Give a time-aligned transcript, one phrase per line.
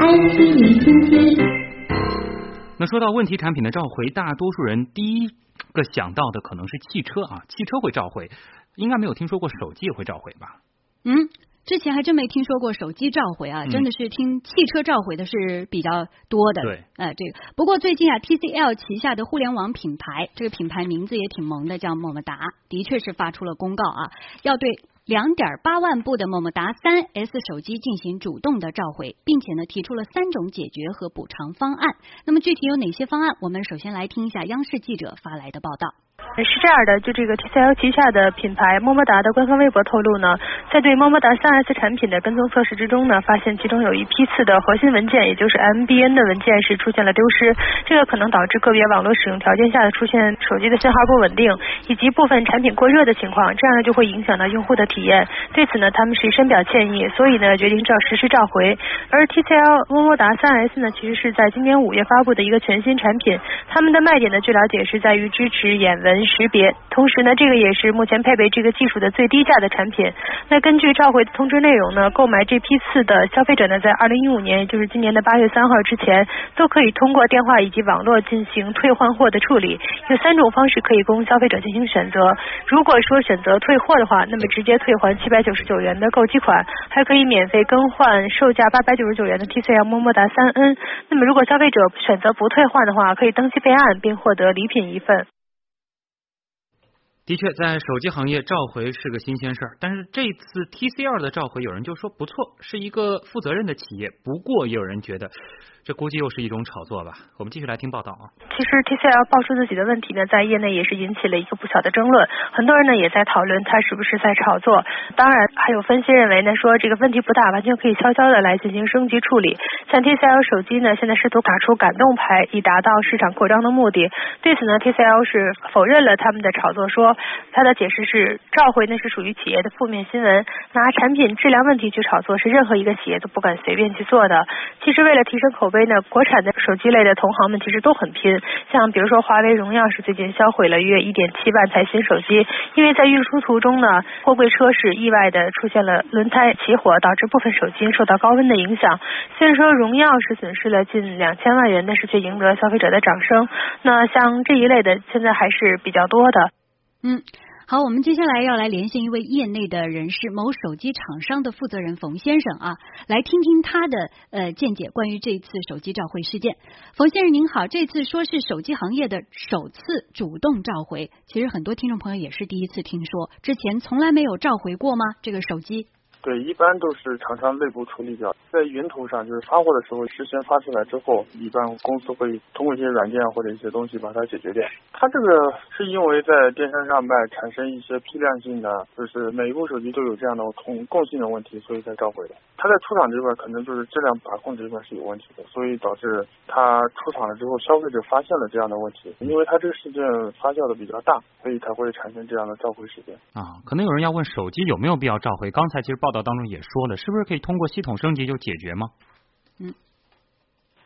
[0.00, 1.36] IT 零星期。
[2.78, 5.28] 那说到问题产品的召回，大多数人第一
[5.72, 8.30] 个想到的可能是汽车啊，汽车会召回，
[8.76, 10.62] 应该没有听说过手机也会召回吧？
[11.04, 11.28] 嗯。
[11.64, 16.62] 之前还真没听说过手机召回啊，真的是听汽车召回的是比较多的。
[16.62, 22.38] 对，呃，这个不过最近啊，TCL 旗下的互联网品牌，这个品牌名字也挺萌的，叫么么哒，
[22.70, 24.10] 的确是发出了公告啊，
[24.42, 24.70] 要对
[25.04, 31.96] 两点八万部的么么哒三 S 手机进行主动的召回，并且呢提出了三种解决和补偿方案。
[32.24, 33.36] 那么具体有哪些方案？
[33.42, 36.07] 我们首先来听一下央视记者发来的报道。
[36.44, 40.36] 是这样的，就这个 TCL 旗下的品牌么么哒的官方微博透露呢，
[40.70, 47.54] 在对么么哒三 S 产品的跟踪测试之中呢，发现其中有一批次的核心文件，也就是 MBN 的文件是出现了丢失，
[47.86, 51.50] 这个可能导致个别网络使用条件下的出现手机的信号不稳定，
[51.88, 55.26] 以及部分产品过热的情况，这样呢就会影响到用户的体验。
[55.54, 58.78] 对此呢，他们是深表歉意，所以呢决定照实施召回。
[59.10, 66.27] 而 TCL 么么哒三 S 呢，其实是在今年五月发布的一个全新产品，他们的卖点呢，据了解是在于支持眼纹。
[66.28, 70.12] 识别，同时呢，这个也是目前配备这个技术的最低价的产品。
[70.48, 79.80] 那根据召回的通知内容呢，购买这批次的消费者呢，在二零一五年，也就是今年的八月三号之前，都可以通过电话以及网络进行退换货的处理。
[80.10, 82.36] 有三种方式可以供消费者进行选择。
[82.66, 90.76] 如果说选择退货的话，那么直接退还七百九十九元的购机款，还可以免费更换售价八百九十九元的 TCL 么么哒三 N。
[91.08, 95.26] 那么如果消费者选择不退换的话，可以登记备案并获得礼品一份。
[97.28, 104.08] 的确，在手机行业召回是个新鲜事儿，但是这次 TCL 的召回，有人就说不错，是一个负责任的企业。
[104.24, 105.28] 不过也有人觉得。
[105.88, 107.16] 这估计又是一种炒作吧。
[107.40, 108.28] 我们继续来听报道啊。
[108.52, 112.28] 其实 TCL 爆出自己的问题呢，在业内也是引起了一个不小的争论。
[112.52, 114.84] 很多人呢也在讨论它是不是在炒作。
[115.16, 119.56] 当然，还有分析认为呢，说这个问题不大，完全可以悄悄的来进行升级处理。
[119.90, 124.04] 像 TCL 手机呢，现在试图打出感动牌，以达到市场扩张的目的。
[124.42, 125.40] 对此呢，TCL 是
[125.72, 127.16] 否认了他们的炒作，说
[127.52, 134.46] 他的解释是召回那是属于企业的负面新闻，拿产品质量问题去炒作是任何一个企业都不敢随便去做的。
[134.84, 135.88] 其实为了提升口碑。
[135.88, 138.38] 呢，国产的手机类的同行们其实都很拼，
[138.70, 149.00] 像比如说华为、荣耀是最近销毁了约一点七万台新手机，因为在运输途中呢，货柜车是意外的出现了轮胎起火，导致部分手机受到高温的影响。
[149.38, 153.48] 虽然说荣耀是损失了近两千万元，但是却赢得消费者的掌声。
[153.82, 156.57] 那像这一类的，现在还是比较多的。
[157.02, 157.22] 嗯。
[157.70, 162.76] 好，我们接下来要来连线一位业内的人士，某手机厂商的负责人冯先生啊，
[163.06, 166.56] 来听听他的呃见解，关于这次手机召回事件。
[166.94, 169.82] 冯先生您好，这次说是手机行业的首次
[170.14, 175.04] 主动召回，其实很多听众朋友也是第一次听说，之前从来没有召回过吗？
[175.20, 175.88] 这个手机？
[176.20, 184.62] 对，一般都是厂商内部处理掉，在云图上就是发货的时候事先发出来之后，一般公司会通过一些软件或者一些东西把它解决掉。
[184.92, 192.34] 它这个是因为在电商上卖产生一些批量性的，就是每一部手机都有这样的同共性的问题，所以才召回的。
[192.56, 200.02] 它在出厂这块可能就是质量把控这块是有问题的，所以导致它出厂了之后消费者发现了这样的问题，因为它这个事件
[200.42, 203.14] 发酵的比较大，所以才会产生这样的召回事件。
[203.34, 205.52] 啊，可能有人要问手机有没有必要召回？
[205.52, 206.07] 刚才其实报。
[206.08, 208.88] 报道当中也说了，是不是可以通过系统升级就解决吗？
[209.60, 209.74] 嗯，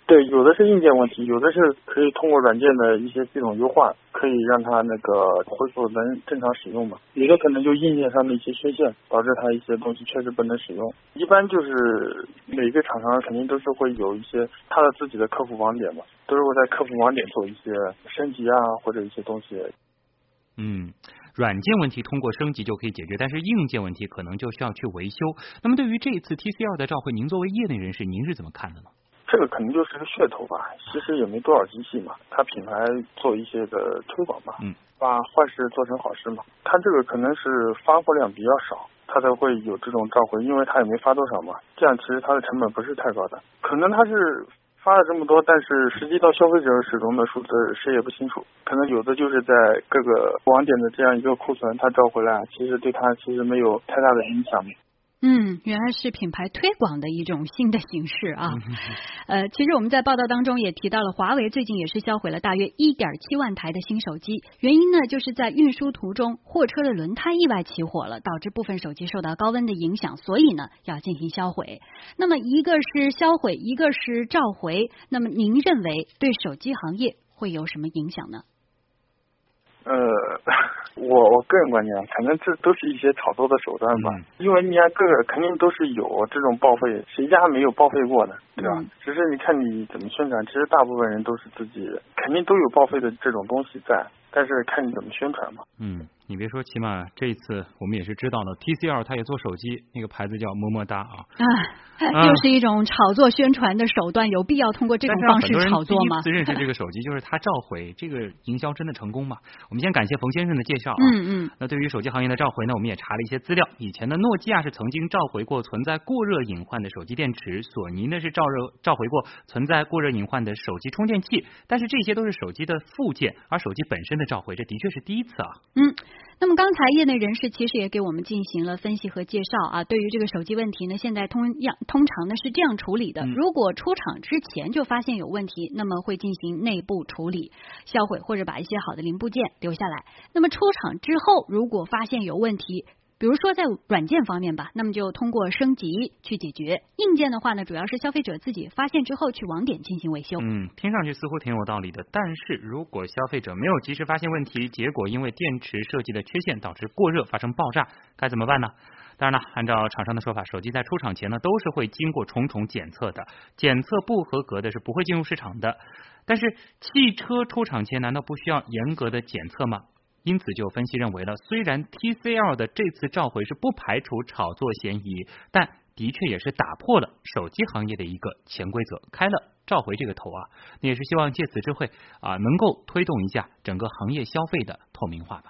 [0.05, 5.13] 对，有的是硬件问题，有的是可以通过软件的一些系统优化，可以让它那个
[5.47, 6.99] 恢复能正常使用嘛。
[7.15, 10.93] 有的可能就硬件上的一些缺陷，导致它一些东西确实不能使用。
[11.15, 17.71] 一般就是每个厂商肯定都是会有一些他的自己的客服网点嘛，都是会在客服网点做一些
[18.09, 19.57] 升级啊或者一些东西。
[20.57, 20.93] 嗯。
[21.35, 25.17] 软件问题通过升级就可以解决，但是硬件问题可能就需要去维修。
[25.63, 28.89] 那么对于这一次 TCL 的召回，您作为业内人士，您是怎么看的呢？
[29.27, 30.61] 这个可能就是个噱头吧，
[30.93, 32.85] 其实也没多少机器嘛，它品牌
[33.17, 36.45] 做一些的推广嘛，嗯，把坏事做成好事嘛。
[36.65, 37.49] 它这个可能是
[37.83, 44.47] 发货量比较少，它才会有这种召回，因为它也没发多少嘛，这样其实它的成本不是太高的，可能它是。
[44.83, 49.55] 发了这么多，但是实际到消费者手中的数字谁也不清楚，可能有的就是在
[49.89, 54.61] 各个网点的这样一个库存，他召回来，其实对他其实没有太大的影响。
[55.25, 58.51] 嗯，原来是品牌推广的一种新的形式啊。
[59.29, 71.81] 呃，其实我们在报道当中也提到了，华为最近也是销毁了大约一点七万台的新手机，原因呢就是在运输途中货车的轮胎意外起火了，导致部分手机受到高温的影响，所以呢要进行销毁。
[72.17, 78.43] 那么一个是销毁，一个是召回，那么您认为对手机行业会有什么影响呢？
[79.85, 79.93] 呃，
[80.95, 84.11] 我我个人观点，反正这都是一些炒作的手段吧。
[84.39, 88.35] 因为你看，各个肯定都是有这种报废，谁家没有报废过呢？
[88.55, 88.85] 对吧？
[89.01, 94.05] 只是你看你怎么宣传，其实大部分人都是自己，肯定都有报废的这种东西在。
[94.33, 95.63] 但是看你怎么宣传嘛。
[95.79, 101.25] 嗯，你别说，起码这一次我们也是知道了，TCL 它也做手机，那个牌子叫么么哒啊。
[102.15, 106.17] 啊，又是一种炒作宣传的手段，有必要通过这种方式炒作吗？
[106.17, 109.37] 第一次认识这个手机就是它召回，这个营销真的成功吗？
[109.71, 110.97] 我们先感谢冯先生的介绍啊。
[111.13, 111.51] 嗯嗯。
[111.61, 113.69] 那对于手机行业的召回呢，我们也查了一些资料。
[113.79, 125.51] 以前的诺基亚是曾经召回过存在过热隐患的手机电池，索尼呢是召热召回过存在过热隐患的手机充电器，但是这些都是手机的附件，而手机本身的召回，这的确是第一次啊。
[125.75, 125.95] 嗯。
[126.41, 129.85] 那么刚才业内人士其实也给我们进行了分析和介绍啊。
[129.85, 137.53] 对于这个手机问题呢，现在通样通常呢是这样处理的：如果出厂之前就发现有问题，那么会进行内部处理、
[137.85, 140.05] 销毁或者把一些好的零部件留下来。
[140.35, 142.87] 那么出厂之后，如果发现有问题，
[143.23, 146.83] 比如说在软件方面吧，那么就通过升级去解决。
[146.97, 150.41] 硬件的话呢，主要是消费者自己发现之后去网点进行维修。
[150.41, 152.05] 嗯，听上去似乎挺有道理的。
[152.11, 157.87] 但是如果消费者没有及时发现问题，结果因为电池设计的缺陷导致过热发生爆炸，
[158.17, 158.67] 该怎么办呢？
[159.19, 163.25] 当然了，按照厂商的说法，手机在出厂前呢都是会经过重重检测的，
[163.57, 165.79] 检测不合格的是不会进入市场的。
[166.27, 169.83] 但是汽车出厂前难道不需要严格的检测吗？
[170.25, 180.49] 因此，就分析认为了，虽然 TCL 的这次召回是不排除炒作嫌疑，但的确也是打破了手机行业的一个潜规则，开了召回这个头啊，
[180.81, 181.91] 那也是希望借此机会
[182.21, 185.41] 啊，能够推动一下整个行业消费的透明化吧。